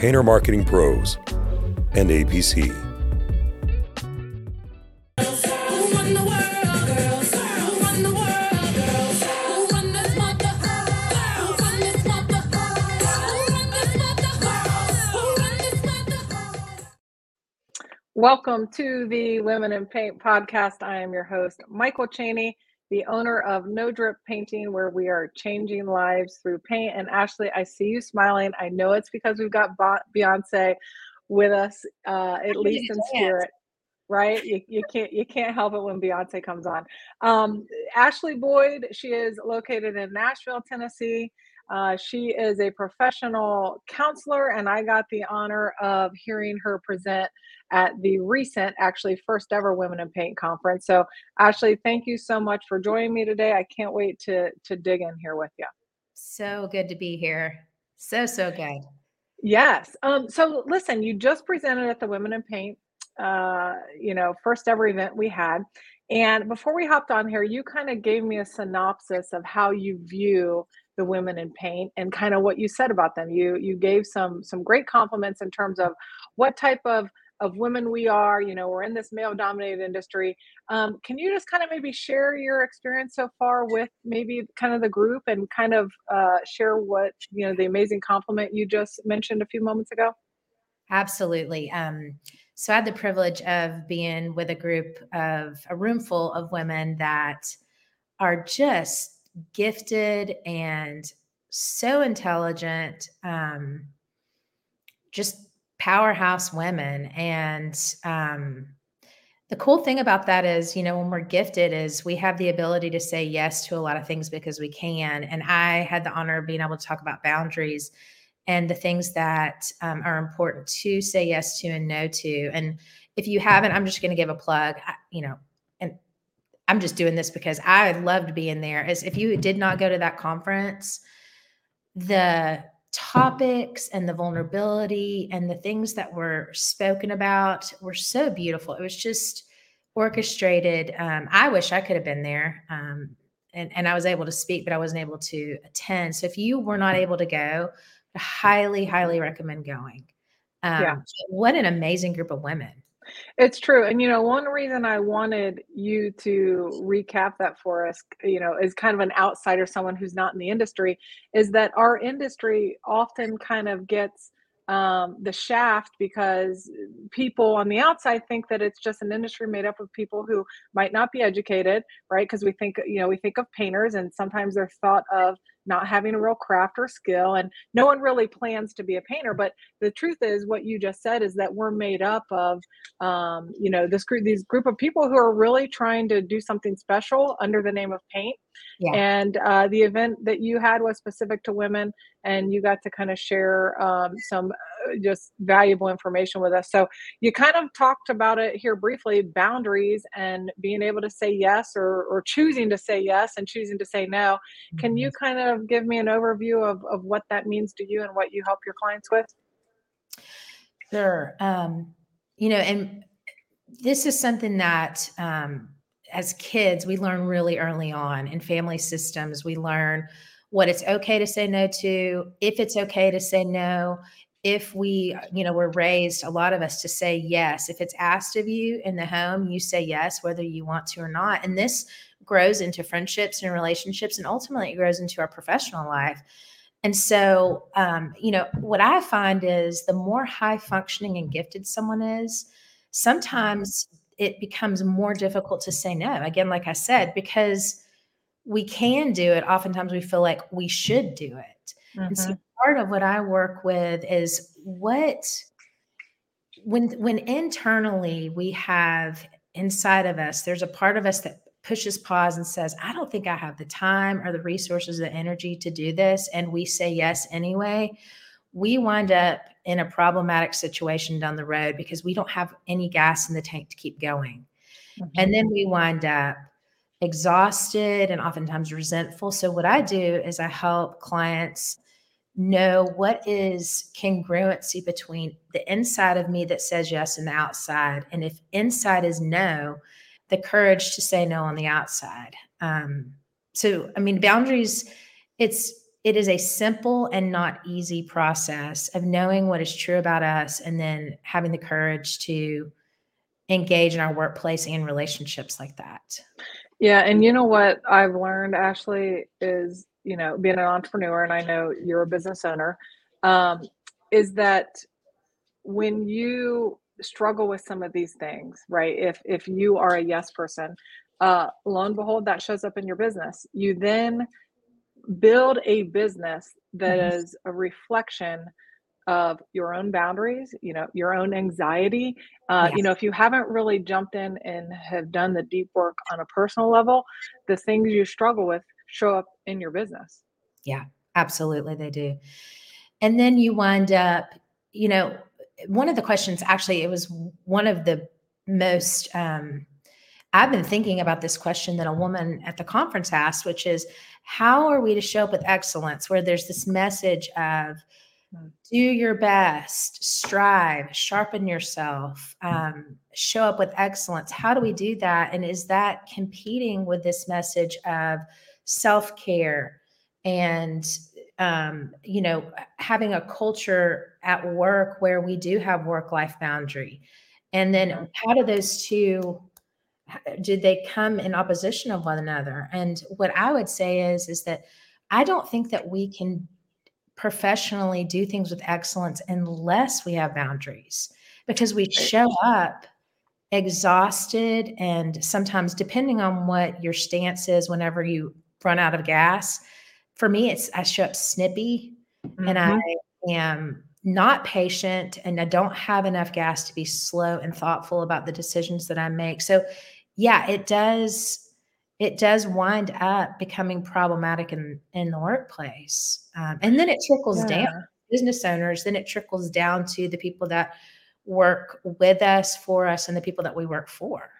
[0.00, 1.18] Painter Marketing Pros,
[1.92, 2.74] and APC.
[18.14, 20.82] Welcome to the Women in Paint podcast.
[20.82, 22.56] I am your host, Michael Cheney,
[22.90, 26.92] the owner of No Drip Painting, where we are changing lives through paint.
[26.96, 28.52] And Ashley, I see you smiling.
[28.58, 29.76] I know it's because we've got
[30.14, 30.74] Beyonce
[31.28, 33.50] with us, uh, at least in spirit.
[34.08, 36.84] Right, you, you can't you can't help it when Beyonce comes on.
[37.20, 41.30] Um, Ashley Boyd, she is located in Nashville, Tennessee.
[41.70, 47.30] Uh, she is a professional counselor, and I got the honor of hearing her present
[47.72, 50.86] at the recent, actually, first ever Women in Paint conference.
[50.86, 51.04] So,
[51.38, 53.52] Ashley, thank you so much for joining me today.
[53.52, 55.66] I can't wait to to dig in here with you.
[56.14, 57.66] So good to be here.
[57.98, 58.80] So, so good.
[59.42, 59.96] Yes.
[60.02, 62.78] Um, so, listen, you just presented at the Women in Paint,
[63.18, 65.62] uh, you know, first ever event we had.
[66.10, 69.70] And before we hopped on here, you kind of gave me a synopsis of how
[69.70, 73.30] you view the women in paint and kind of what you said about them.
[73.30, 75.92] You you gave some some great compliments in terms of
[76.36, 77.08] what type of
[77.40, 78.40] of women we are.
[78.40, 80.36] You know, we're in this male dominated industry.
[80.68, 84.74] Um, can you just kind of maybe share your experience so far with maybe kind
[84.74, 88.66] of the group and kind of uh, share what you know the amazing compliment you
[88.66, 90.12] just mentioned a few moments ago?
[90.90, 91.70] Absolutely.
[91.70, 92.18] Um,
[92.56, 96.52] so I had the privilege of being with a group of a room full of
[96.52, 97.42] women that
[98.18, 99.19] are just
[99.52, 101.12] gifted and
[101.50, 103.86] so intelligent, um,
[105.12, 105.48] just
[105.78, 107.06] powerhouse women.
[107.06, 108.68] And um,
[109.48, 112.50] the cool thing about that is, you know, when we're gifted, is we have the
[112.50, 115.24] ability to say yes to a lot of things because we can.
[115.24, 117.90] And I had the honor of being able to talk about boundaries
[118.46, 122.50] and the things that um, are important to say yes to and no to.
[122.52, 122.78] And
[123.16, 124.76] if you haven't, I'm just going to give a plug.
[124.86, 125.36] I, you know,
[126.70, 128.84] I'm just doing this because I loved being there.
[128.84, 131.00] As if you did not go to that conference,
[131.96, 138.74] the topics and the vulnerability and the things that were spoken about were so beautiful.
[138.74, 139.44] It was just
[139.96, 140.94] orchestrated.
[140.96, 142.62] Um, I wish I could have been there.
[142.70, 143.16] Um,
[143.52, 146.14] and, and I was able to speak, but I wasn't able to attend.
[146.14, 147.70] So if you were not able to go,
[148.14, 150.06] I highly, highly recommend going.
[150.62, 150.96] Um, Yeah.
[151.30, 152.79] What an amazing group of women.
[153.38, 153.86] It's true.
[153.86, 158.54] And, you know, one reason I wanted you to recap that for us, you know,
[158.54, 160.98] as kind of an outsider, someone who's not in the industry,
[161.34, 164.32] is that our industry often kind of gets
[164.68, 166.70] um, the shaft because
[167.10, 170.44] people on the outside think that it's just an industry made up of people who
[170.74, 172.24] might not be educated, right?
[172.24, 175.36] Because we think, you know, we think of painters and sometimes they're thought of
[175.70, 179.02] not having a real craft or skill and no one really plans to be a
[179.12, 182.60] painter but the truth is what you just said is that we're made up of
[183.00, 186.38] um, you know this group these group of people who are really trying to do
[186.40, 188.36] something special under the name of paint
[188.80, 188.94] Yeah.
[189.16, 191.86] and uh, the event that you had was specific to women
[192.24, 194.46] and you got to kind of share um, some
[195.02, 196.86] just valuable information with us so
[197.20, 201.72] you kind of talked about it here briefly boundaries and being able to say yes
[201.76, 204.38] or, or choosing to say yes and choosing to say no
[204.78, 208.02] can you kind of give me an overview of, of what that means to you
[208.02, 209.26] and what you help your clients with
[210.92, 211.36] Sure.
[211.40, 211.94] Um,
[212.36, 213.04] you know, and
[213.68, 215.68] this is something that um,
[216.12, 219.44] as kids we learn really early on in family systems.
[219.44, 220.08] We learn
[220.50, 223.98] what it's okay to say no to, if it's okay to say no,
[224.42, 227.68] if we, you know, we're raised a lot of us to say yes.
[227.68, 231.00] If it's asked of you in the home, you say yes, whether you want to
[231.00, 231.44] or not.
[231.44, 231.86] And this
[232.24, 236.22] grows into friendships and relationships, and ultimately it grows into our professional life.
[236.82, 241.66] And so, um, you know, what I find is the more high functioning and gifted
[241.66, 242.46] someone is,
[242.90, 246.22] sometimes it becomes more difficult to say no.
[246.22, 247.82] Again, like I said, because
[248.46, 251.74] we can do it, oftentimes we feel like we should do it.
[252.06, 255.24] And so, part of what I work with is what
[256.64, 261.98] when when internally we have inside of us, there's a part of us that pushes
[261.98, 265.56] pause and says, I don't think I have the time or the resources, the energy
[265.56, 266.28] to do this.
[266.32, 267.92] And we say yes anyway.
[268.52, 272.88] we wind up in a problematic situation down the road because we don't have any
[272.88, 274.44] gas in the tank to keep going.
[274.98, 275.20] Mm-hmm.
[275.20, 276.36] And then we wind up
[277.00, 279.30] exhausted and oftentimes resentful.
[279.30, 281.78] So, what I do is I help clients
[282.36, 288.06] know what is congruency between the inside of me that says yes and the outside.
[288.12, 289.76] And if inside is no,
[290.28, 292.34] the courage to say no on the outside.
[292.60, 293.12] Um,
[293.52, 294.88] so, I mean, boundaries,
[295.38, 295.72] it's,
[296.04, 300.60] it is a simple and not easy process of knowing what is true about us
[300.60, 302.70] and then having the courage to
[303.50, 306.20] engage in our workplace and relationships like that.
[306.78, 311.32] Yeah, and you know what I've learned, Ashley, is you know being an entrepreneur, and
[311.32, 312.78] I know you're a business owner,
[313.22, 313.62] um,
[314.10, 314.68] is that
[315.62, 318.96] when you struggle with some of these things, right?
[318.98, 320.74] If if you are a yes person,
[321.20, 323.46] uh, lo and behold, that shows up in your business.
[323.52, 324.26] You then
[325.18, 327.12] build a business that Mhm.
[327.14, 328.44] is a reflection
[329.06, 332.14] of your own boundaries, you know, your own anxiety.
[332.48, 332.74] Uh, Yes.
[332.74, 336.20] You know, if you haven't really jumped in and have done the deep work on
[336.20, 337.04] a personal level,
[337.48, 340.22] the things you struggle with show up in your business.
[340.64, 342.18] Yeah, absolutely, they do.
[343.00, 344.28] And then you wind up,
[344.72, 345.16] you know,
[345.66, 347.12] one of the questions actually, it was
[347.44, 348.08] one of the
[348.46, 349.66] most, um,
[350.32, 353.86] I've been thinking about this question that a woman at the conference asked, which is,
[354.22, 356.08] how are we to show up with excellence?
[356.08, 357.76] Where there's this message of,
[358.70, 364.30] do your best, strive, sharpen yourself, um, show up with excellence.
[364.30, 365.34] How do we do that?
[365.34, 368.20] And is that competing with this message of
[368.64, 369.80] self care
[370.24, 370.86] and
[371.38, 377.00] um, you know having a culture at work where we do have work life boundary?
[377.52, 379.40] And then how do those two?
[380.40, 382.68] Did they come in opposition of one another?
[382.72, 384.64] And what I would say is is that
[385.10, 386.48] I don't think that we can
[387.16, 391.12] professionally do things with excellence unless we have boundaries
[391.46, 392.86] because we show up
[393.52, 399.60] exhausted and sometimes depending on what your stance is whenever you run out of gas.
[400.14, 401.94] For me it's i show up snippy
[402.38, 402.82] and i Mhm.
[403.30, 408.26] am not patient and i don't have enough gas to be slow and thoughtful about
[408.26, 409.40] the decisions that i make.
[409.40, 409.64] So
[410.16, 411.46] yeah it does
[411.98, 416.28] it does wind up becoming problematic in in the workplace.
[416.36, 420.48] Um, and then it trickles down business owners then it trickles down to the people
[420.48, 420.74] that
[421.26, 424.30] work with us for us and the people that we work for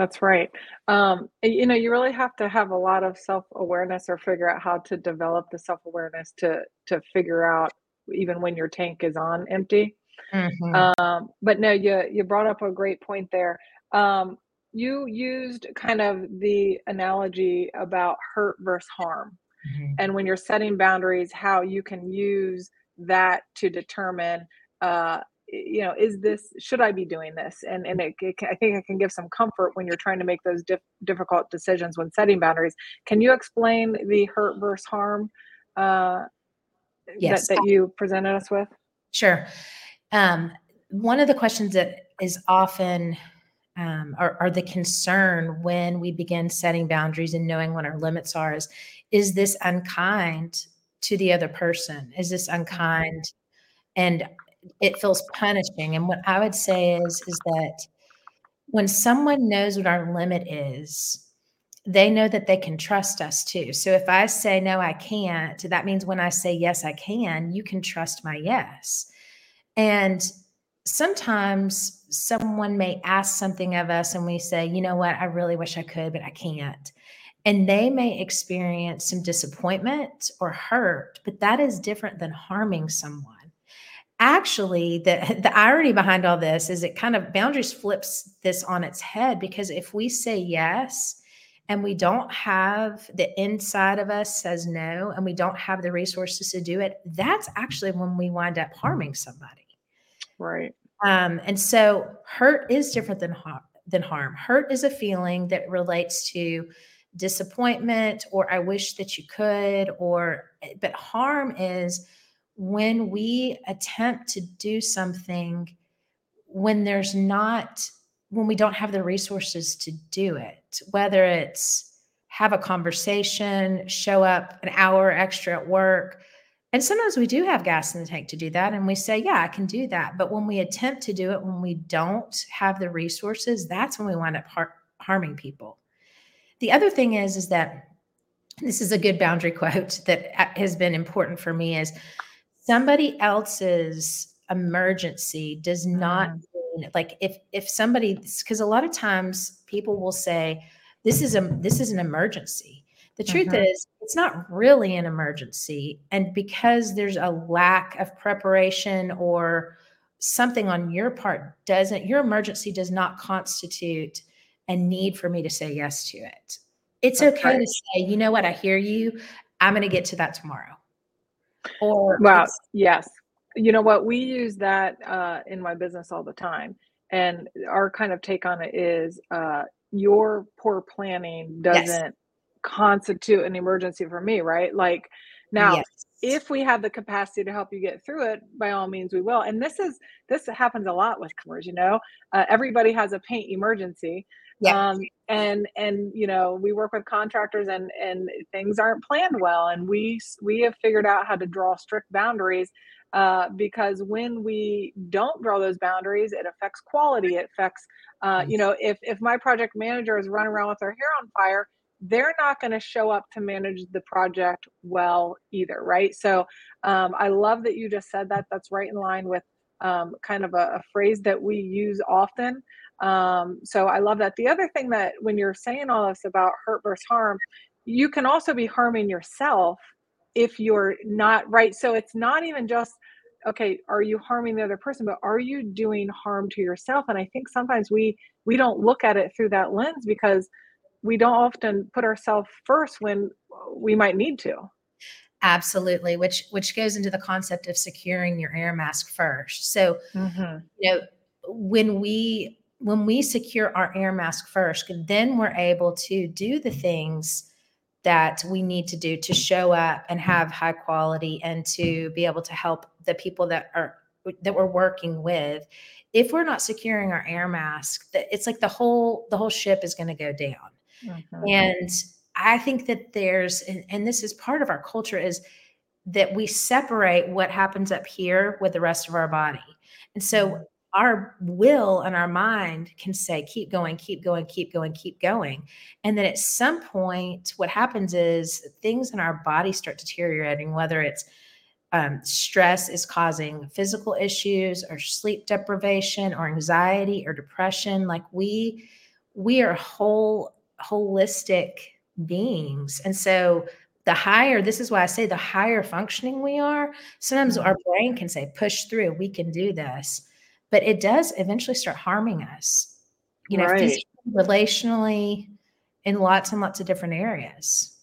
[0.00, 0.48] That's right.
[0.88, 4.62] Um, you know, you really have to have a lot of self-awareness or figure out
[4.62, 7.70] how to develop the self-awareness to to figure out
[8.14, 9.94] even when your tank is on empty.
[10.32, 10.90] Mhm.
[10.98, 13.58] Um, but no, you you brought up a great point there.
[13.92, 14.38] Um,
[14.72, 19.96] you used kind of the analogy about hurt versus harm, Mhm.
[19.98, 24.46] and when you're setting boundaries, how you can use that to determine,
[24.82, 25.20] uh,
[25.52, 27.64] you know, is this should I be doing this?
[27.68, 30.18] And and it, it can, I think it can give some comfort when you're trying
[30.18, 32.74] to make those dif- difficult decisions when setting boundaries.
[33.06, 35.30] Can you explain the hurt versus harm
[35.76, 36.24] uh,
[37.18, 37.48] Yes.
[37.48, 38.68] that that you presented us with?
[39.10, 39.46] Sure.
[40.12, 40.52] Um,
[40.90, 43.16] one of the questions that is often
[43.76, 48.36] um, or, or the concern when we begin setting boundaries and knowing what our limits
[48.36, 48.68] are is
[49.10, 50.66] is this unkind
[51.02, 52.12] to the other person?
[52.18, 53.24] Is this unkind?
[53.96, 54.28] And
[54.80, 55.96] it feels punishing.
[55.96, 57.86] And what I would say is is that
[58.68, 61.26] when someone knows what our limit is,
[61.86, 63.72] they know that they can trust us too.
[63.72, 67.52] So if I say no, I can't, that means when I say yes, I can,
[67.52, 69.10] you can trust my yes.
[69.76, 70.22] And
[70.84, 75.56] sometimes someone may ask something of us and we say, you know what, I really
[75.56, 76.92] wish I could, but I can't.
[77.46, 83.39] And they may experience some disappointment or hurt, but that is different than harming someone.
[84.20, 88.84] Actually, the, the irony behind all this is it kind of boundaries flips this on
[88.84, 91.22] its head because if we say yes
[91.70, 95.90] and we don't have the inside of us says no and we don't have the
[95.90, 99.66] resources to do it, that's actually when we wind up harming somebody.
[100.38, 100.74] Right.
[101.02, 104.34] Um, and so hurt is different than harm, than harm.
[104.34, 106.68] Hurt is a feeling that relates to
[107.16, 110.50] disappointment or I wish that you could or
[110.80, 112.06] but harm is
[112.60, 115.66] when we attempt to do something
[116.44, 117.88] when there's not
[118.28, 121.94] when we don't have the resources to do it, whether it's
[122.28, 126.20] have a conversation, show up an hour extra at work,
[126.74, 128.74] and sometimes we do have gas in the tank to do that.
[128.74, 130.18] And we say, yeah, I can do that.
[130.18, 134.06] But when we attempt to do it, when we don't have the resources, that's when
[134.06, 135.78] we wind up har- harming people.
[136.58, 137.88] The other thing is, is that
[138.60, 141.94] this is a good boundary quote that uh, has been important for me is
[142.70, 146.30] somebody else's emergency does not
[146.76, 150.64] mean like if if somebody because a lot of times people will say
[151.04, 152.84] this is a this is an emergency.
[153.16, 153.66] The truth Mhm.
[153.70, 159.76] is it's not really an emergency and because there's a lack of preparation or
[160.20, 164.22] something on your part doesn't your emergency does not constitute
[164.68, 166.58] a need for me to say yes to it.
[167.02, 168.44] It's That's okay to say you know what?
[168.44, 169.20] I hear you.
[169.60, 170.79] I'm going to get to that tomorrow
[171.80, 173.08] or it's- Yes.
[173.56, 174.04] You know what?
[174.04, 176.76] We use that uh, in my business all the time.
[177.10, 182.14] And our kind of take on it is uh, your poor planning doesn't
[182.62, 184.72] constitute an emergency for me, right?
[184.72, 185.10] Like,
[185.50, 185.84] now, yes.
[186.22, 189.20] if we have the capacity to help you get through it, by all means, we
[189.20, 189.40] will.
[189.40, 189.98] And this is
[190.28, 191.66] this happens a lot with commerce.
[191.66, 191.98] You know,
[192.32, 194.26] uh, everybody has a paint emergency.
[194.60, 194.90] Yeah.
[194.90, 199.68] Um, and and you know we work with contractors and and things aren't planned well
[199.68, 202.70] and we we have figured out how to draw strict boundaries
[203.12, 207.86] uh, because when we don't draw those boundaries it affects quality it affects
[208.22, 211.30] uh, you know if if my project manager is running around with their hair on
[211.38, 211.66] fire
[212.02, 216.14] they're not going to show up to manage the project well either right?
[216.14, 216.46] So
[216.82, 218.46] um, i love that you just said that.
[218.50, 219.42] That's right in line with
[219.80, 222.62] um, kind of a, a phrase that we use often
[223.00, 224.34] um, so I love that.
[224.36, 227.38] The other thing that when you're saying all this about hurt versus harm,
[227.84, 229.78] you can also be harming yourself
[230.34, 231.74] if you're not right.
[231.74, 232.92] So it's not even just,
[233.46, 237.06] okay, are you harming the other person, but are you doing harm to yourself?
[237.08, 240.48] And I think sometimes we we don't look at it through that lens because
[241.02, 243.30] we don't often put ourselves first when
[243.74, 244.56] we might need to.
[245.42, 249.72] Absolutely, which which goes into the concept of securing your air mask first.
[249.72, 249.98] So,
[250.78, 251.00] you know,
[251.48, 256.70] when we when we secure our air mask first, then we're able to do the
[256.70, 257.52] things
[258.02, 262.24] that we need to do to show up and have high quality and to be
[262.24, 263.96] able to help the people that are
[264.42, 265.66] that we're working with.
[266.12, 269.80] If we're not securing our air mask, that it's like the whole the whole ship
[269.82, 270.70] is going to go down.
[271.04, 271.50] Mhm.
[271.52, 271.90] And
[272.36, 275.42] I think that there's, and, and this is part of our culture, is
[276.06, 279.60] that we separate what happens up here with the rest of our body.
[280.14, 284.92] And so our will and our mind can say, keep going, keep going, keep going,
[284.92, 285.62] keep going.
[286.04, 291.00] And then at some point, what happens is things in our body start deteriorating, whether
[291.00, 291.24] it's
[291.92, 298.06] um, stress is causing physical issues or sleep deprivation or anxiety or depression.
[298.06, 298.88] Like we,
[299.34, 301.72] we are whole, holistic
[302.26, 303.00] beings.
[303.04, 303.66] And so
[304.06, 307.64] the higher, this is why I say the higher functioning we are, sometimes Mhm.
[307.66, 310.22] our brain can say, push through, we can do this.
[310.70, 312.96] But it does eventually start harming us,
[313.48, 313.78] you know, Right.
[313.78, 315.48] physically, relationally,
[316.04, 317.96] in lots and lots of different areas.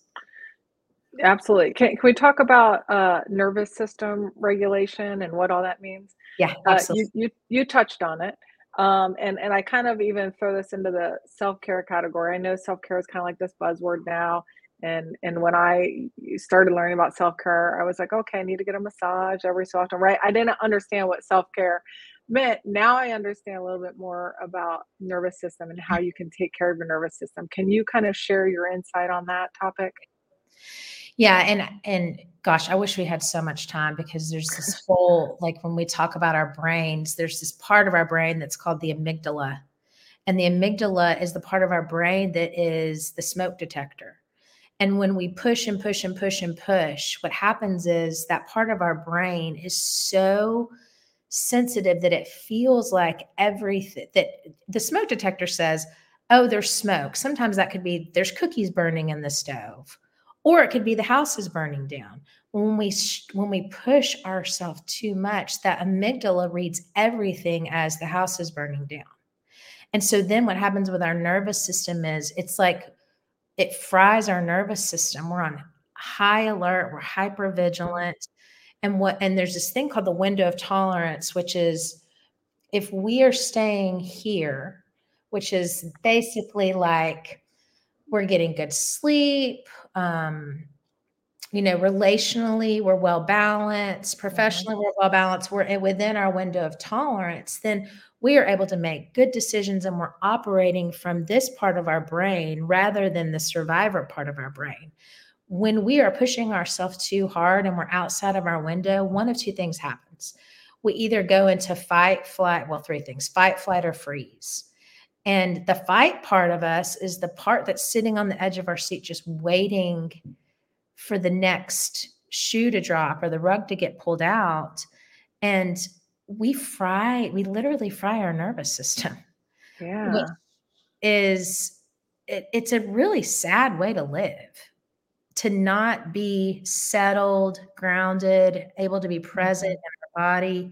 [1.24, 1.74] Absolutely.
[1.74, 6.16] Can, can we talk about uh, nervous system regulation and what all that means?
[6.38, 7.10] Yeah, Uh, absolutely.
[7.14, 8.36] you, you you touched on it,
[8.78, 12.36] um, and and I kind of even throw this into the self care category.
[12.36, 14.44] I know self care is kind of like this buzzword now,
[14.84, 18.58] and and when I started learning about self care, I was like, okay, I need
[18.58, 20.20] to get a massage every so often, right?
[20.24, 21.82] I didn't understand what self care
[22.30, 22.60] meant.
[22.66, 26.54] Now I understand a little bit more about nervous system and how you can take
[26.54, 27.48] care of your nervous system.
[27.50, 29.94] Can you kind of share your insight on that topic?
[31.18, 35.38] Yeah, and and gosh, I wish we had so much time because there's this whole
[35.42, 38.80] like when we talk about our brains, there's this part of our brain that's called
[38.82, 39.60] the amygdala.
[40.28, 44.18] And the amygdala is the part of our brain that is the smoke detector.
[44.80, 48.70] And when we push and push and push and push, what happens is that part
[48.70, 50.70] of our brain is so
[51.30, 54.28] sensitive that it feels like everything that
[54.68, 55.86] the smoke detector says,
[56.30, 57.16] oh, there's smoke.
[57.16, 59.98] Sometimes that could be there's cookies burning in the stove.
[60.44, 62.22] Or it could be the house is burning down.
[62.52, 62.94] When we
[63.34, 68.86] when we push ourselves too much that amygdala reads everything as the house is burning
[68.86, 69.04] down.
[69.94, 72.88] And so then what happens with our nervous system is it's like
[73.58, 75.30] it fries our nervous system.
[75.30, 76.92] We're on high alert.
[76.94, 78.28] We're hyper vigilant
[78.84, 82.04] and what and there's this thing called the window of tolerance which is
[82.72, 84.84] if we are staying here
[85.30, 87.42] which is basically like
[88.10, 90.64] we're getting good sleep um
[91.52, 96.78] you know relationally we're well balanced professionally we're well balanced we're within our window of
[96.78, 101.78] tolerance then we are able to make good decisions and we're operating from this part
[101.78, 104.92] of our brain rather than the survivor part of our brain
[105.48, 109.38] when we are pushing ourselves too hard and we're outside of our window one of
[109.38, 110.34] two things happens
[110.84, 114.66] we either go into fight flight well three things fight flight or freeze
[115.28, 118.70] and the fight part of us is the part that's sitting on the edge of
[118.70, 120.10] our seat, just waiting
[120.96, 124.86] for the next shoe to drop or the rug to get pulled out.
[125.42, 125.78] And
[126.28, 129.18] we fry, we literally fry our nervous system,
[129.82, 130.14] Yeah.
[130.14, 130.30] which
[131.02, 131.78] is
[132.28, 134.32] it, it's a really sad way to live
[135.38, 140.72] to not be settled, grounded, able to be present in our body.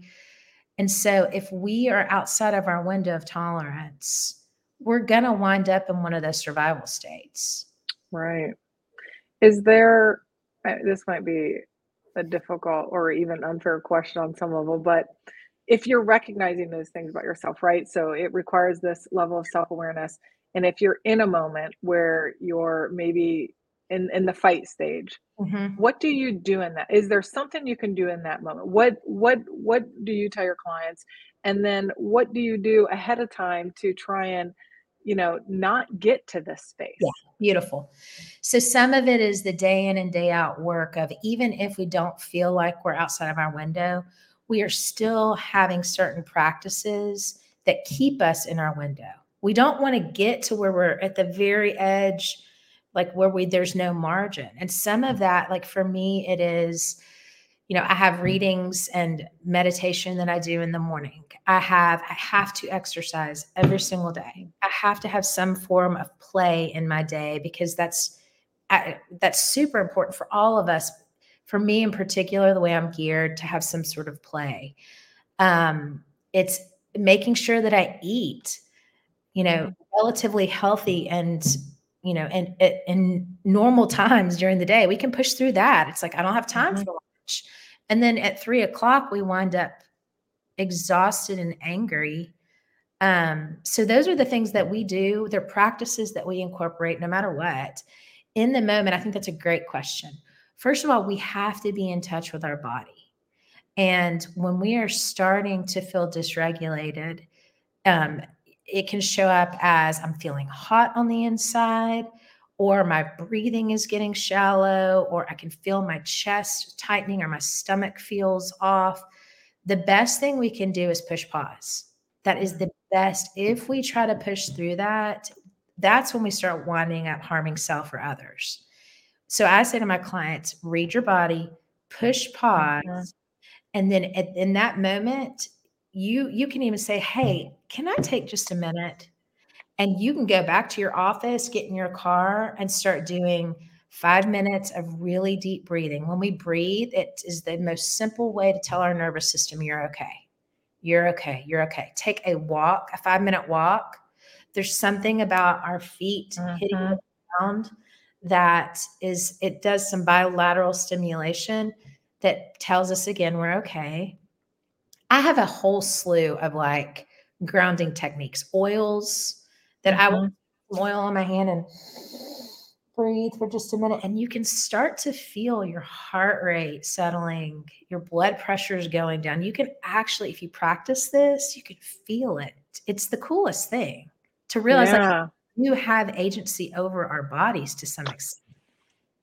[0.78, 4.44] And so if we are outside of our window of tolerance,
[4.80, 7.66] we're going to wind up in one of those survival states.
[8.10, 8.54] Right.
[9.40, 10.22] Is there,
[10.68, 11.58] uh, this might be
[12.16, 15.06] a difficult or even unfair question on some level, but
[15.68, 17.88] if you're recognizing those things about yourself, right?
[17.88, 20.18] So it requires this level of self awareness.
[20.54, 23.54] And if you're in a moment where you're maybe
[23.90, 25.76] in, in the fight stage, mm-hmm.
[25.76, 26.88] what do you do in that?
[26.90, 28.66] Is there something you can do in that moment?
[28.66, 31.04] What what what do you tell your clients?
[31.44, 34.52] And then what do you do ahead of time to try and,
[35.04, 36.96] you know, not get to this space?
[37.00, 37.10] Yeah.
[37.38, 37.92] Beautiful.
[38.40, 41.78] So some of it is the day in and day out work of even if
[41.78, 44.04] we don't feel like we're outside of our window,
[44.48, 49.12] we are still having certain practices that keep us in our window.
[49.42, 52.38] We don't want to get to where we're at the very edge,
[52.96, 54.48] like where we there's no margin.
[54.58, 56.98] And some of that, like for me, it is,
[57.68, 61.22] you know, I have readings and meditation that I do in the morning.
[61.46, 64.48] I have I have to exercise every single day.
[64.62, 68.18] I have to have some form of play in my day because that's
[68.70, 70.90] I, that's super important for all of us.
[71.44, 74.74] For me in particular, the way I'm geared to have some sort of play.
[75.38, 76.60] Um, it's
[76.96, 78.58] making sure that I eat,
[79.34, 81.46] you know, relatively healthy and
[82.06, 82.54] you know, and
[82.86, 85.88] in normal times during the day, we can push through that.
[85.88, 86.84] It's like I don't have time Mhm.
[86.84, 87.44] for lunch,
[87.88, 89.72] and then at three o'clock we wind up
[90.58, 92.32] exhausted and angry.
[93.00, 95.28] Um, so those are the things that we do.
[95.30, 97.82] They're practices that we incorporate no matter what.
[98.34, 100.10] In the moment, I think that's a great question.
[100.56, 103.12] First of all, we have to be in touch with our body.
[103.76, 107.26] And when we are starting to feel dysregulated,
[107.84, 108.22] um,
[108.66, 112.06] it can show up as I'm feeling hot on the inside,
[112.58, 117.38] or my breathing is getting shallow, or I can feel my chest tightening, or my
[117.38, 119.02] stomach feels off.
[119.66, 121.84] The best thing we can do is push pause.
[122.24, 123.30] That is the best.
[123.36, 125.30] If we try to push through that,
[125.78, 128.64] that's when we start winding up harming self or others.
[129.28, 131.50] So I say to my clients, read your body,
[131.90, 133.12] push pause, Mhm.
[133.74, 135.48] and then at, in that moment,
[135.92, 139.08] you you can even say, "Hey, can I take just a minute?"
[139.78, 143.54] And you can go back to your office, get in your car, and start doing
[143.90, 146.06] five minutes of really deep breathing.
[146.06, 149.86] When we breathe, it is the most simple way to tell our nervous system you're
[149.86, 150.12] okay.
[150.82, 151.44] You're okay.
[151.46, 151.92] You're okay.
[151.96, 153.96] Take a walk, a five minute walk.
[154.52, 156.94] There's something about our feet hitting mm-hmm.
[156.94, 156.98] the
[157.38, 157.70] ground
[158.22, 161.72] that is, it does some bilateral stimulation
[162.20, 164.18] that tells us again we're okay.
[165.10, 167.06] I have a whole slew of like
[167.44, 169.42] grounding techniques, oils
[169.82, 170.30] that I will
[170.74, 171.64] oil on my hand and
[172.96, 174.00] breathe for just a minute.
[174.02, 179.20] And you can start to feel your heart rate settling, your blood pressure is going
[179.20, 179.42] down.
[179.42, 182.54] You can actually, if you practice this, you can feel it.
[182.86, 184.10] It's the coolest thing
[184.48, 185.26] to realize like yeah.
[185.56, 188.42] you have agency over our bodies to some extent.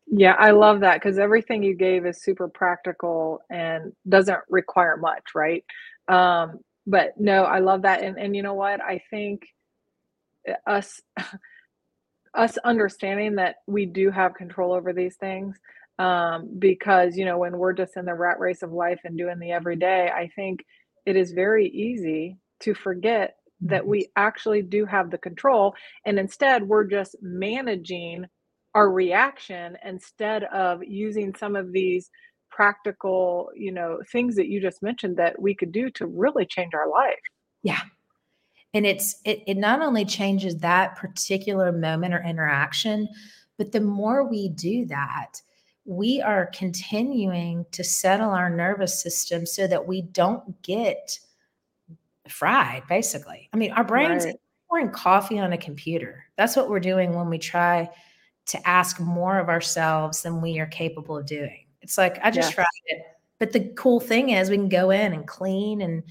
[0.06, 5.24] Yeah, I love that because everything you gave is super practical and doesn't require much,
[5.34, 5.64] right?
[6.08, 8.04] Um, but no, I love that.
[8.04, 8.82] And and you know what?
[8.82, 9.44] I think
[10.68, 11.02] us
[12.34, 15.58] us understanding that we do have control over these things
[16.00, 19.40] um, because you know when we're just in the rat race of life and doing
[19.40, 20.64] the everyday, I think
[21.06, 25.74] it is very easy to forget that we actually do have the control
[26.06, 28.26] and instead we're just managing
[28.76, 32.10] our reaction instead of using some of these
[32.56, 36.74] practical you know things that you just mentioned that we could do to really change
[36.74, 37.24] our life
[37.64, 37.82] Yeah.
[38.76, 43.08] And it's it, it not only changes that particular moment or interaction,
[43.58, 45.42] but the more we do that,
[45.86, 51.20] we are continuing to settle our nervous system so that we don't get
[52.28, 53.50] fried, basically.
[53.54, 54.36] I mean, our brains Right.
[54.70, 56.26] pouring coffee on a computer.
[56.38, 57.90] That's what we're doing when we try
[58.48, 61.63] to ask more of ourselves than we are capable of doing.
[61.84, 62.56] It's like I just Yes.
[62.56, 63.04] tried it.
[63.40, 66.02] But the cool thing is we can go in and clean and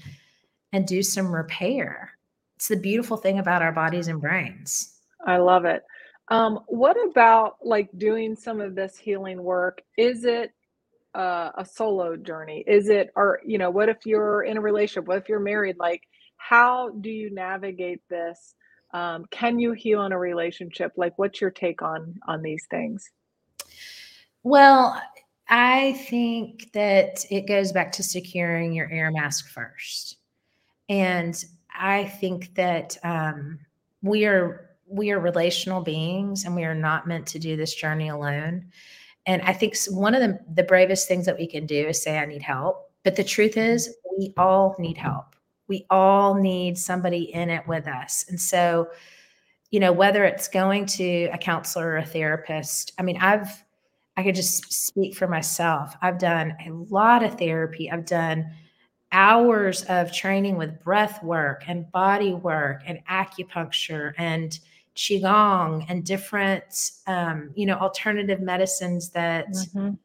[0.71, 2.11] and do some repair.
[2.55, 4.99] It's the beautiful thing about our bodies and brains.
[5.25, 5.83] i love it
[6.29, 10.51] um, what about like doing some of this healing work is it
[11.15, 15.05] uh, a solo journey is it or you know what if you're in a relationship
[15.07, 16.01] what if you're married like
[16.37, 18.55] how do you navigate this
[18.93, 23.11] um, can you heal in a relationship like what's your take on on these things
[24.43, 25.01] Well,
[25.55, 30.17] I think that it goes back to securing your air mask first.
[30.89, 33.59] And I think that um,
[34.01, 38.09] we are we are relational beings and we are not meant to do this journey
[38.09, 38.65] alone.
[39.27, 42.17] And I think one of the, the bravest things that we can do is say,
[42.17, 42.91] I need help.
[43.03, 45.35] But the truth is, we all need help.
[45.67, 48.25] We all need somebody in it with us.
[48.27, 48.89] And so,
[49.69, 53.62] you know, whether it's going to a counselor or a therapist, I mean, I've,
[54.17, 55.95] I could just speak for myself.
[56.01, 57.89] I've done a lot of therapy.
[57.91, 58.51] I've done
[59.11, 64.59] hours of training with breath work and body work and acupuncture and
[64.95, 69.97] qigong and different um, you know alternative medicines that Mhm.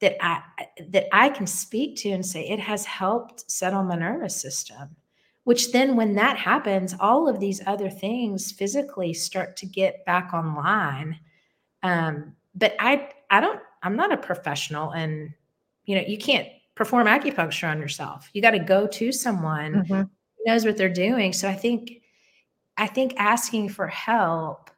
[0.00, 0.42] that I
[0.88, 4.96] that I can speak to and say it has helped settle my nervous system.
[5.44, 10.32] Which then when that happens, all of these other things physically start to get back
[10.34, 11.18] online.
[11.82, 15.32] Um, but I I don't I'm not a professional and
[15.84, 18.30] you know you can't perform acupuncture on yourself.
[18.32, 19.86] You got to go to someone Mhm.
[19.88, 20.10] who
[20.46, 21.32] knows what they're doing.
[21.32, 22.02] So I think
[22.76, 24.70] I think asking for help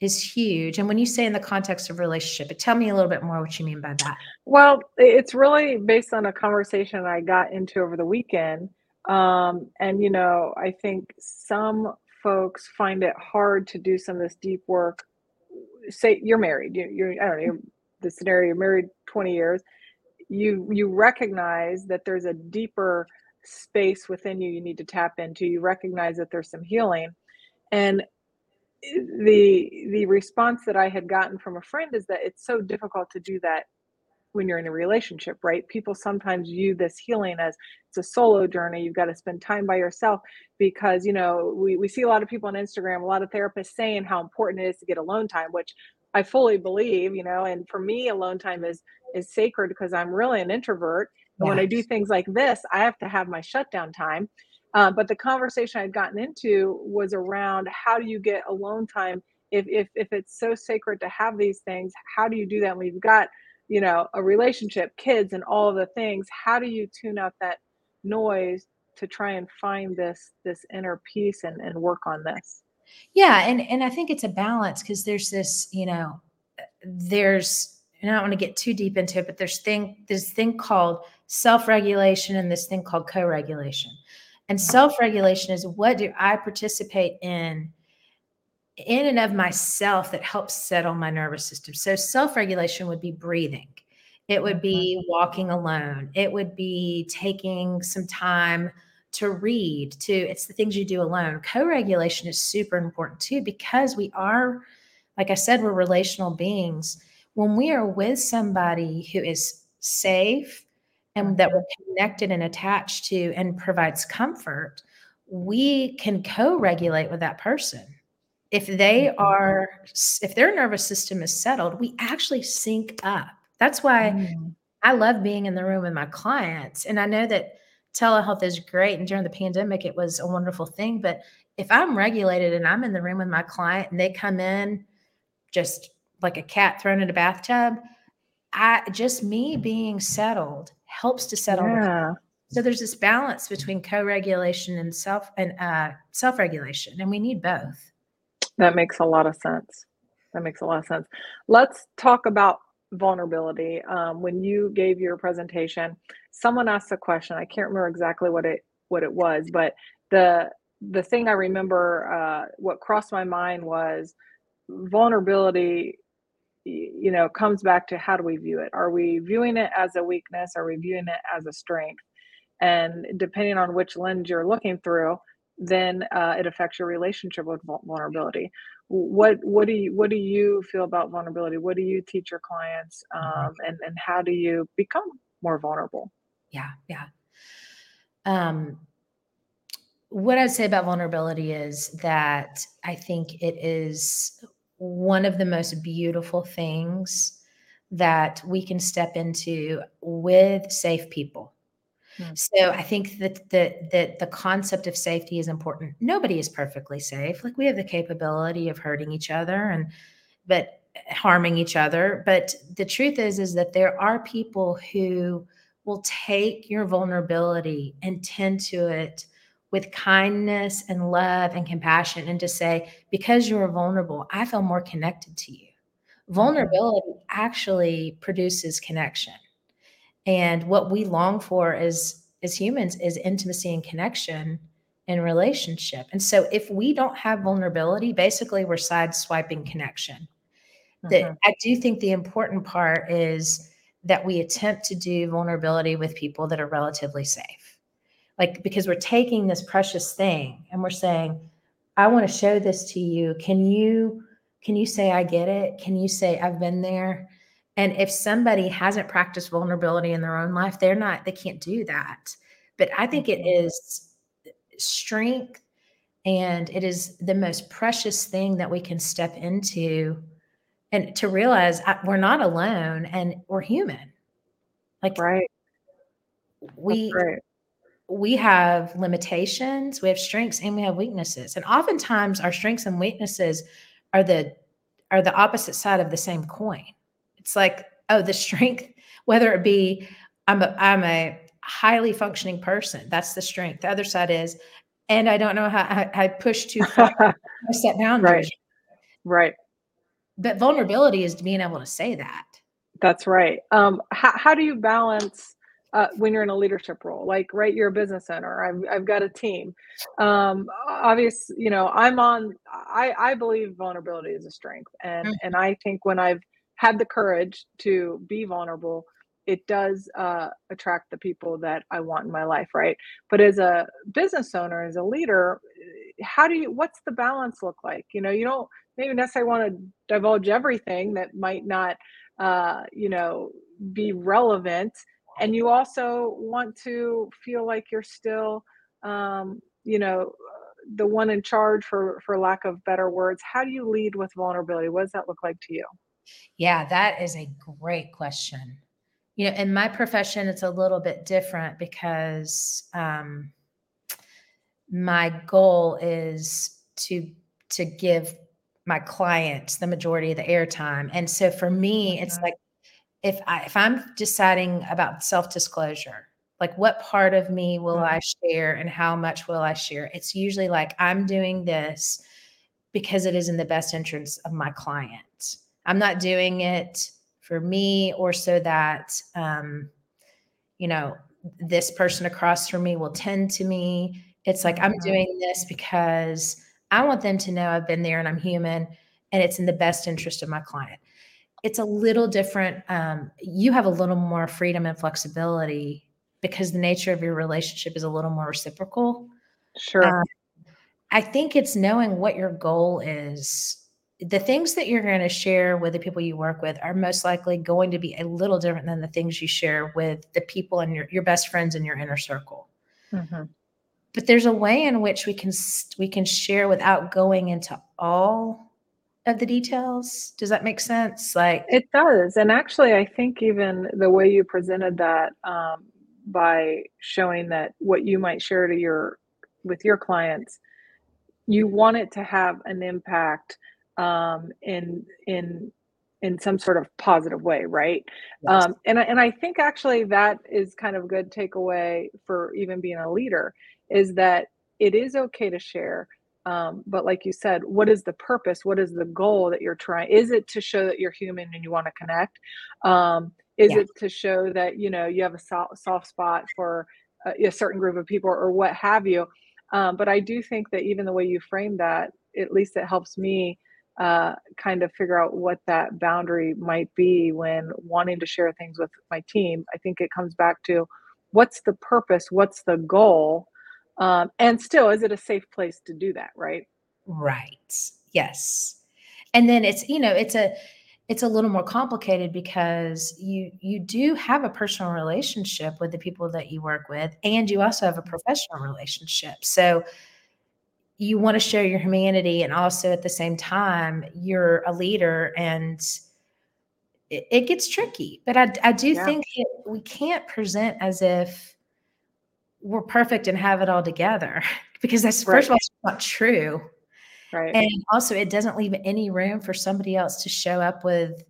[0.00, 0.78] is huge.
[0.78, 3.22] And when you say in the context of relationship, but tell me a little bit
[3.22, 4.16] more what you mean by that.
[4.44, 8.68] Well, it's really based on a conversation I got into over the weekend.
[9.08, 14.22] Um, and, you know, I think some folks find it hard to do some of
[14.22, 15.04] this deep work.
[15.90, 17.58] Say you're married, you, you're, I don't know,
[18.00, 19.62] the scenario, you're married 20 years.
[20.28, 23.06] You, you recognize that there's a deeper
[23.44, 25.46] space within you you need to tap into.
[25.46, 27.10] You recognize that there's some healing.
[27.72, 28.02] And
[28.92, 33.10] the the response that I had gotten from a friend is that it's so difficult
[33.10, 33.64] to do that
[34.34, 35.66] when you're in a relationship, right?
[35.68, 37.56] People sometimes view this healing as
[37.88, 38.82] it's a solo journey.
[38.82, 40.20] You've got to spend time by yourself
[40.58, 43.30] because, you know, we, we see a lot of people on Instagram, a lot of
[43.30, 45.72] therapists saying how important it is to get alone time, which
[46.14, 48.82] I fully believe, you know, and for me, alone time is
[49.14, 51.10] is sacred because I'm really an introvert.
[51.38, 54.28] And when I do things like this, I have to have my shutdown time.
[54.74, 59.22] Uh, but the conversation I'd gotten into was around how do you get alone time
[59.52, 62.76] if, if if it's so sacred to have these things, how do you do that
[62.76, 63.28] when you've got
[63.68, 67.58] you know a relationship kids and all the things how do you tune out that
[68.02, 72.62] noise to try and find this this inner peace and, and work on this
[73.14, 76.20] Yeah, and and I think it's a balance because there's this, you know,
[76.84, 80.32] there's and I don't want to get too deep into it, but there's thing this
[80.32, 83.90] thing called self-regulation and this thing called co-regulation.
[84.48, 87.72] And self-regulation is what do I participate in
[88.76, 91.74] in and of myself that helps settle my nervous system.
[91.74, 93.68] So self-regulation would be breathing.
[94.28, 95.10] It would be mm-hmm.
[95.10, 96.10] walking alone.
[96.14, 98.70] It would be taking some time
[99.14, 103.96] to read to it's the things you do alone co-regulation is super important too because
[103.96, 104.60] we are
[105.16, 107.00] like i said we're relational beings
[107.34, 110.64] when we are with somebody who is safe
[111.14, 111.58] and that mm-hmm.
[111.58, 114.82] we're connected and attached to and provides comfort
[115.28, 117.86] we can co-regulate with that person
[118.54, 119.68] if they are
[120.22, 124.54] if their nervous system is settled we actually sync up that's why Mm.
[124.84, 126.84] I love being in the room with my clients.
[126.84, 127.54] And I know that
[127.94, 128.98] telehealth is great.
[128.98, 131.00] And during the pandemic, it was a wonderful thing.
[131.00, 131.22] But
[131.56, 134.84] if I'm regulated and I'm in the room with my client and they come in
[135.52, 135.88] just
[136.20, 137.76] like a cat thrown in a bathtub,
[138.52, 141.66] I just me being settled helps to settle.
[141.66, 142.12] yeah
[142.50, 147.92] So there's this balance between co-regulation and self and uh, self-regulation, and we need both.
[148.58, 149.86] That makes a lot of sense.
[150.32, 151.06] That makes a lot of sense.
[151.48, 152.58] Let's talk about
[152.92, 153.82] vulnerability.
[153.88, 155.96] Um, when you gave your presentation
[156.30, 157.36] someone asked a question.
[157.36, 159.74] I can't remember exactly what it what it was but
[160.10, 160.50] the
[160.90, 164.14] the thing i remember uh, what crossed my mind was
[164.68, 165.98] vulnerability
[166.64, 168.70] you know comes back to how do we view it?
[168.72, 170.52] Are we viewing it as a weakness?
[170.56, 172.02] Are we viewing it as a strength?
[172.60, 175.18] And depending on which lens you're looking through
[175.58, 178.50] then uh, it affects your relationship with vulnerability.
[178.88, 181.56] What what do you what do you feel about vulnerability?
[181.56, 185.04] What do you teach your clients um, and and how do you become
[185.42, 186.10] more vulnerable?
[186.50, 187.04] Yeah, yeah.
[188.26, 188.78] Um,
[190.08, 194.44] what I'd say about vulnerability is that I think it is
[194.76, 197.40] one of the most beautiful things
[197.90, 201.43] that we can step into with safe people.
[202.16, 202.34] Hmm.
[202.34, 205.94] So I think that the that the concept of safety is important.
[206.00, 207.42] Nobody is perfectly safe.
[207.44, 209.86] Like we have the capability of hurting each other and
[210.46, 212.22] but harming each other.
[212.24, 215.46] But the truth is is that there are people who
[215.84, 219.26] will take your vulnerability and tend to it
[219.70, 224.80] with kindness and love and compassion and to say because you're vulnerable i feel more
[224.80, 225.66] connected to you
[226.28, 229.32] vulnerability actually produces connection
[230.26, 234.58] and what we long for as as humans is intimacy and connection
[235.08, 236.06] in relationship.
[236.12, 240.28] And so if we don't have vulnerability basically we're sideswiping connection.
[241.04, 241.38] That Mhm.
[241.44, 243.70] i do think the important part is
[244.04, 247.78] that we attempt to do vulnerability with people that are relatively safe.
[248.38, 251.40] Like because we're taking this precious thing and we're saying
[251.96, 253.34] i want to show this to you.
[253.40, 254.22] Can you
[254.64, 255.78] can you say i get it?
[255.78, 257.28] Can you say i've been there
[257.76, 261.84] and if somebody hasn't practiced vulnerability in their own life they're not they can't do
[261.84, 262.34] that
[262.78, 263.70] but i think it Mhm.
[264.78, 265.62] strength
[266.26, 270.22] and it is the most precious thing that we can step into
[270.92, 274.12] and to realize I, we're not alone and we're human
[275.02, 275.50] like Right.
[276.76, 277.38] we right.
[278.08, 281.56] we have limitations, we have strengths, and we have weaknesses.
[281.56, 283.62] And oftentimes our strengths and weaknesses
[284.12, 284.54] are the
[285.10, 286.84] are the opposite side of the same coin.
[287.44, 288.84] It's like, oh, the strength,
[289.26, 290.08] whether it be
[290.46, 293.82] I'm a I'm a highly functioning person, that's the strength.
[293.82, 294.58] The other side is,
[295.08, 298.50] and I don't know how I, I push too far, I set boundaries.
[299.24, 299.54] right.
[300.36, 302.44] But vulnerability is being able to say that.
[303.00, 303.60] That's right.
[303.70, 305.54] Um, how, how do you balance
[305.92, 307.24] uh, when you're in a leadership role?
[307.24, 308.64] Like, right, you're a business owner.
[308.64, 309.74] I've, I've got a team.
[310.18, 312.54] Um, obvious, you know, I'm on.
[312.70, 315.34] I, I believe vulnerability is a strength, and Mhm.
[315.42, 316.40] and I think when I've
[316.76, 319.04] had the courage to be vulnerable,
[319.46, 322.96] it does uh, attract the people that I want in my life, right?
[323.30, 325.60] But as a business owner, as a leader,
[326.22, 326.70] how do you?
[326.70, 328.06] What's the balance look like?
[328.12, 331.96] You know, you don't maybe necessarily want to divulge everything that might not
[332.38, 333.50] uh, you know,
[333.92, 334.92] be relevant.
[335.40, 338.64] And you also want to feel like you're still,
[339.02, 340.32] um, you know,
[340.96, 343.42] the one in charge for for lack of better words.
[343.50, 344.88] How do you lead with vulnerability?
[344.88, 345.84] What does that look like to you?
[346.56, 348.78] Yeah, that is a great question.
[349.36, 353.52] You know, in my profession, it's a little bit different because um,
[354.90, 357.30] my goal is to
[357.70, 358.34] to give
[358.86, 362.42] my clients the majority of the airtime, and so for me, it's Mhm.
[362.42, 362.54] like
[363.22, 366.28] if I if I'm deciding about self disclosure,
[366.60, 368.04] like what part of me will Mhm.
[368.04, 370.10] I share and how much will I share?
[370.14, 372.22] It's usually like I'm doing this
[372.92, 375.22] because it is in the best interest of my client.
[375.86, 379.90] I'm not doing it for me or so that um,
[380.78, 381.16] you know
[381.60, 384.24] this person across from me will tend to me.
[384.44, 385.02] It's like I'm Mhm.
[385.02, 388.86] doing this because I want them to know I've been there and I'm human
[389.32, 391.00] and it's in the best interest of my client.
[391.62, 392.82] It's a little different.
[392.88, 396.06] Um, you have a little more freedom and flexibility
[396.40, 399.28] because the nature of your relationship is a little more reciprocal.
[399.78, 400.04] Sure.
[400.04, 400.24] Um,
[401.10, 403.78] I think it's knowing what your goal is.
[404.26, 407.26] The things that you're going to share with the people you work with are most
[407.26, 410.80] likely going to be a little different than the things you share with the people
[410.80, 412.68] and your, your best friends in your inner circle.
[413.12, 413.50] Mhm.
[414.14, 415.52] But there's a way in which we can
[415.98, 418.72] we can share without going into all
[419.26, 420.32] of the details.
[420.38, 421.36] Does that make sense?
[421.36, 422.36] Like It does.
[422.38, 425.84] And actually, I think even the way you presented that um,
[426.26, 429.18] by showing that what you might share to your
[429.64, 430.60] with your clients,
[431.46, 433.58] you want it to have an impact
[433.96, 435.72] um, in in
[436.22, 438.02] in some sort of positive way, right?
[438.42, 438.66] Yes.
[438.66, 442.54] Um, and I, and I think actually that is kind of a good takeaway for
[442.54, 443.52] even being a leader
[443.90, 444.46] is that
[444.78, 446.08] it is okay to share.
[446.46, 448.64] Um, but like you said, what is the purpose?
[448.64, 450.10] What is the goal that you're trying?
[450.10, 452.38] Is it to show that you're human and you want to connect?
[452.84, 453.82] Um, is Yeah.
[453.82, 456.86] it to show that you know you have a so- soft spot for
[457.26, 459.26] a, a certain group of people or what have you?
[459.72, 462.86] Um, but I do think that even the way you frame that, at least it
[462.86, 463.58] helps me
[463.98, 468.78] uh, kind of figure out what that boundary might be when wanting to share things
[468.78, 469.64] with my team.
[469.74, 470.86] I think it comes back to
[471.30, 473.48] what's the purpose, what's the goal,
[473.98, 476.30] um, and still, is it a safe place to do that?
[476.36, 476.64] Right?
[477.06, 477.74] Right.
[478.12, 478.80] Yes.
[479.32, 480.54] And then it's, you know, it's a
[481.08, 485.98] it's a little more complicated because you you do have a personal relationship with the
[485.98, 489.34] people that you work with and you also have a professional relationship.
[489.42, 489.84] So
[490.98, 495.32] you want to share your humanity and also at the same time you're a leader
[495.36, 495.80] and
[497.10, 498.22] it, it gets tricky.
[498.26, 499.04] But I I do Yeah.
[499.04, 501.56] think that we can't present as if
[502.60, 504.42] we're perfect and have it all together
[504.80, 505.34] because that's Right.
[505.36, 506.62] first of all it's not true.
[507.32, 507.54] Right.
[507.54, 511.24] And also it doesn't leave any room for somebody else to show up with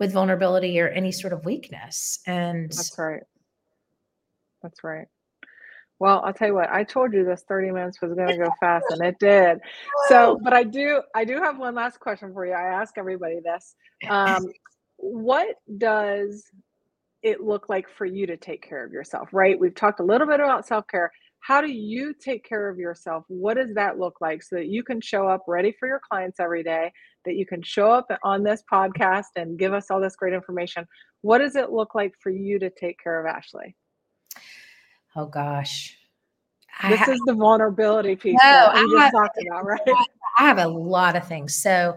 [0.00, 2.18] with vulnerability or any sort of weakness.
[2.26, 3.22] And That's right.
[4.62, 5.06] That's right.
[6.00, 8.50] Well, I'll tell you what, I told you this 30 minutes was going to go
[8.60, 9.58] fast and it did.
[10.08, 12.52] So, but I do, I do have one last question for you.
[12.52, 13.74] I ask everybody this.
[14.10, 14.48] Um,
[14.96, 16.44] what does
[17.22, 19.58] it look like for you to take care of yourself, right?
[19.58, 21.10] We've talked a little bit about self care.
[21.40, 23.24] How do you take care of yourself?
[23.28, 26.40] What does that look like so that you can show up ready for your clients
[26.40, 26.90] every day,
[27.24, 30.86] that you can show up on this podcast and give us all this great information?
[31.20, 33.76] What does it look like for you to take care of Ashley?
[35.16, 35.96] Oh gosh.
[36.88, 39.80] This is the vulnerability piece No, that we I just have- talked about, right?
[40.38, 41.54] I have a lot of things.
[41.54, 41.96] So,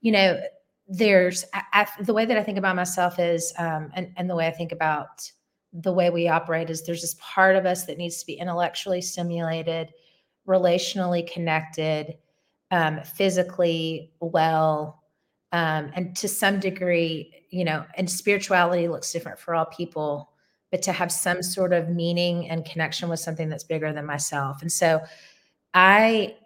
[0.00, 0.40] you know,
[0.86, 4.36] there's I, I, the way that I think about myself is, um, and, and the
[4.36, 5.28] way I think about
[5.72, 9.00] the way we operate is there's this part of us that needs to be intellectually
[9.02, 9.92] stimulated,
[10.46, 12.16] relationally connected,
[12.70, 15.02] um, physically well,
[15.50, 20.30] um, and to some degree, you know, and spirituality looks different for all people,
[20.70, 24.62] but to have some sort of meaning and connection with something that's bigger than myself.
[24.62, 25.02] And so
[25.74, 26.36] I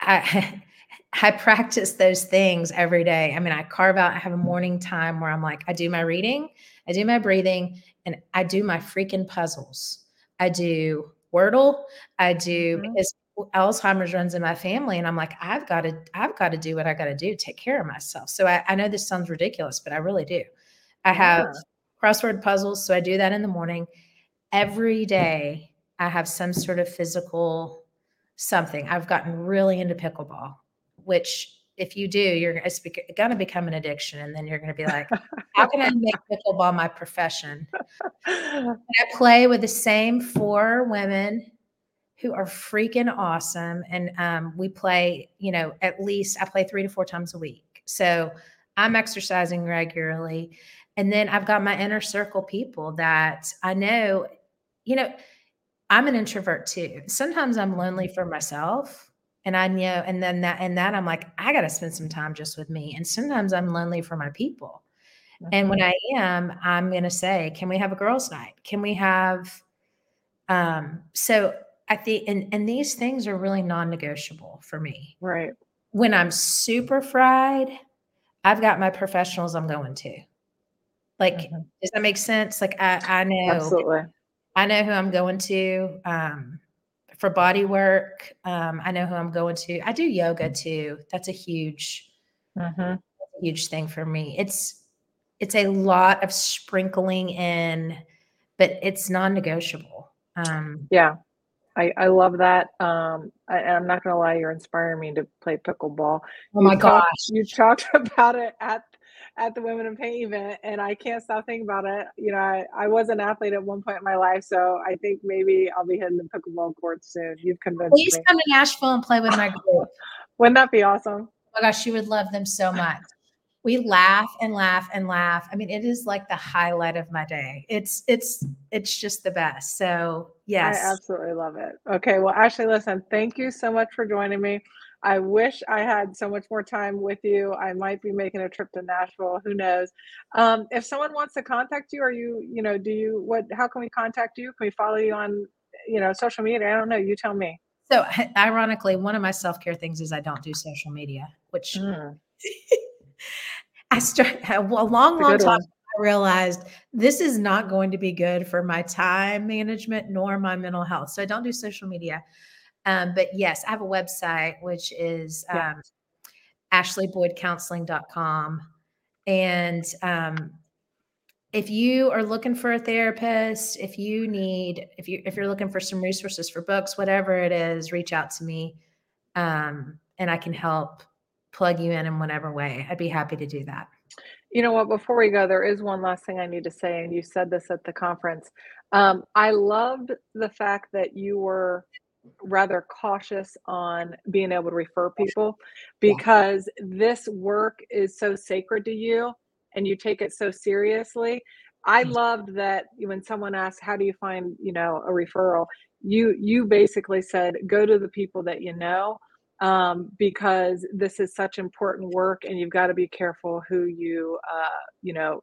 [0.00, 0.62] I
[1.22, 3.34] I practice those things every day.
[3.36, 5.90] I mean, I carve out, I have a morning time where I'm like, I do
[5.90, 6.48] my reading,
[6.88, 10.00] I do my breathing, and I do my freaking puzzles.
[10.40, 11.84] I do Wordle,
[12.18, 12.82] I do Mhm.
[12.82, 13.14] because
[13.54, 16.76] Alzheimer's runs in my family, and I'm like, I've got to, I've got to do
[16.76, 18.28] what I got to do take care of myself.
[18.30, 20.42] So I, I know this sounds ridiculous, but I really do.
[21.04, 21.52] I have Yeah.
[22.02, 23.86] Crossword puzzles, so I do that in the morning.
[24.52, 27.84] Every day, I have some sort of physical
[28.36, 28.88] something.
[28.88, 30.56] I've gotten really into pickleball,
[31.04, 32.80] which if you do, you're it's
[33.16, 35.08] going to become an addiction, and then you're going to be like,
[35.54, 37.66] how can I make pickleball my profession?
[38.26, 41.50] And I play with the same four women
[42.22, 43.82] who are freaking awesome.
[43.90, 47.38] And um, we play, you know, at least I play three to four times a
[47.38, 47.82] week.
[47.84, 48.30] So
[48.76, 50.56] I'm exercising regularly.
[50.96, 54.26] And then I've got my inner circle people that I know,
[54.84, 55.12] you know,
[55.88, 57.02] I'm an introvert too.
[57.06, 59.10] Sometimes I'm lonely for myself.
[59.44, 62.08] And I know, and then that, and that I'm like, I got to spend some
[62.08, 62.94] time just with me.
[62.96, 64.82] And sometimes I'm lonely for my people.
[65.50, 68.54] And when I am, I'm going to say, can we have a girls' night?
[68.62, 69.62] Can we have,
[70.48, 71.54] um, so
[71.88, 75.16] I think, and, and these things are really non negotiable for me.
[75.20, 75.52] right.
[75.90, 77.70] When I'm super fried,
[78.44, 80.20] I've got my professionals I'm going to.
[81.22, 81.66] Like, Mhm.
[81.80, 82.60] does that make sense?
[82.60, 84.00] Like, I, I know, Absolutely.
[84.56, 86.58] I know who I'm going to um,
[87.18, 88.32] for body work.
[88.44, 89.80] Um, I know who I'm going to.
[89.88, 90.98] I do yoga too.
[91.12, 92.10] That's a huge,
[92.58, 92.98] Mhm.
[93.40, 94.36] huge thing for me.
[94.36, 94.82] It's
[95.38, 97.96] it's a lot of sprinkling in,
[98.58, 100.10] but it's non-negotiable.
[100.34, 101.16] Um, Yeah.
[101.76, 102.68] I, I love that.
[102.80, 106.20] Um, I, and I'm not going to lie, you're inspiring me to play pickleball.
[106.54, 107.28] oh my you talked, gosh!
[107.28, 108.82] you talked about it at
[109.38, 112.06] at the Women in Paint event, and I can't stop thinking about it.
[112.16, 114.96] You know, I, I was an athlete at one point in my life, so I
[114.96, 117.36] think maybe I'll be hitting the pickleball court soon.
[117.38, 118.04] You've convinced me.
[118.04, 118.22] Please me.
[118.26, 119.88] come to Nashville and play with my group.
[120.38, 121.28] Wouldn't that be awesome?
[121.30, 122.98] Oh my gosh, you would love them so much.
[123.64, 125.48] We laugh and laugh and laugh.
[125.52, 127.64] I mean, it is like the highlight of my day.
[127.68, 129.78] It's it's it's just the best.
[129.78, 131.74] So yes, I absolutely love it.
[131.88, 134.62] Okay, well, Ashley, listen, thank you so much for joining me.
[135.04, 137.52] I wish I had so much more time with you.
[137.54, 139.40] I might be making a trip to Nashville.
[139.44, 139.90] Who knows?
[140.36, 143.44] Um, if someone wants to contact you, are you, you know, do you what?
[143.52, 144.52] How can we contact you?
[144.58, 145.46] Can we follow you on,
[145.88, 146.72] you know, social media?
[146.72, 146.96] I don't know.
[146.96, 147.58] You tell me.
[147.90, 152.18] So ironically, one of my self-care things is I don't do social media, which Mm,
[153.90, 154.88] I start a long,
[155.20, 155.46] long time.
[155.46, 155.60] one.
[155.62, 156.62] I realized
[156.94, 161.10] this is not going to be good for my time management nor my mental health.
[161.10, 162.22] So I don't do social media.
[162.86, 165.74] Um, but yes, I have a website which is Yeah.
[165.74, 165.82] um,
[166.72, 168.60] ashleyboydcounseling.com.
[169.26, 170.52] And um,
[171.52, 175.68] if you are looking for a therapist, if you need, if you if you're looking
[175.68, 178.76] for some resources for books, whatever it is, reach out to me,
[179.36, 181.02] um, and I can help
[181.52, 182.86] plug you in in whatever way.
[182.90, 183.88] I'd be happy to do that.
[184.50, 184.88] You know what?
[184.88, 187.50] Before we go, there is one last thing I need to say, and you said
[187.50, 188.50] this at the conference.
[188.92, 191.84] Um, I loved the fact that you were
[192.42, 195.58] rather cautious on being able to refer people
[196.00, 199.32] because this work is so sacred to you
[199.74, 201.42] and you take it so seriously.
[201.84, 202.12] I Mm.
[202.12, 205.66] loved that when someone asked, "How do you find, you know, a referral?"
[206.00, 209.18] You you basically said, "Go to the people that you know."
[209.60, 214.38] um, because this is such important work and you've got to be careful who you
[214.52, 214.68] uh,
[215.02, 215.40] you know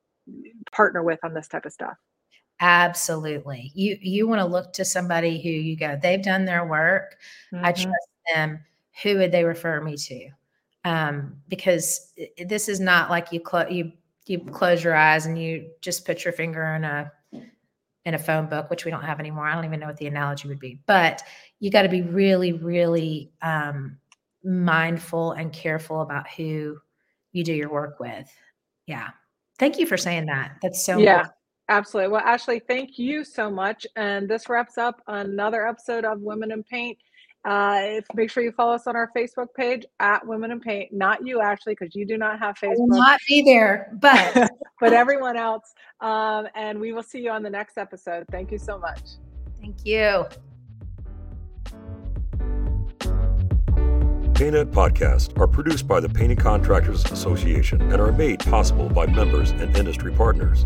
[0.71, 1.95] partner with on this type of stuff
[2.61, 3.71] Absolutely.
[3.73, 7.17] You you want to look to somebody who you go, they've done their work.
[7.53, 7.83] I Mhm.
[7.83, 8.59] trust them.
[9.03, 10.29] Who would they refer me to?
[10.85, 13.91] Um, because i- i- this is not like you close you
[14.25, 17.11] you close your eyes and you just put your finger in a
[18.05, 19.45] in a phone book, which we don't have anymore.
[19.47, 21.21] I don't even know what the analogy would be, but
[21.59, 23.99] you got to be really, really um,
[24.43, 26.79] mindful and careful about who
[27.33, 28.29] you do your work with.
[28.85, 29.09] Yeah.
[29.59, 30.57] Thank you for saying that.
[30.61, 31.33] That's so yeah, important.
[31.69, 32.11] Absolutely.
[32.11, 33.87] Well, Ashley, thank you so much.
[33.95, 36.97] And this wraps up another episode of Women in Paint.
[37.45, 40.91] Uh, make sure you follow us on our Facebook page at Women in Paint.
[40.91, 44.51] Not you, Ashley, because you do not have I will Facebook, not be there, but
[44.81, 45.73] but everyone else.
[46.01, 48.25] Um, and we will see you on the next episode.
[48.29, 49.01] Thank you so much.
[49.61, 50.25] thank you.
[54.39, 59.51] PaintNet podcasts are produced by the Painting Contractors Association and are made possible by members
[59.51, 60.65] and industry partners.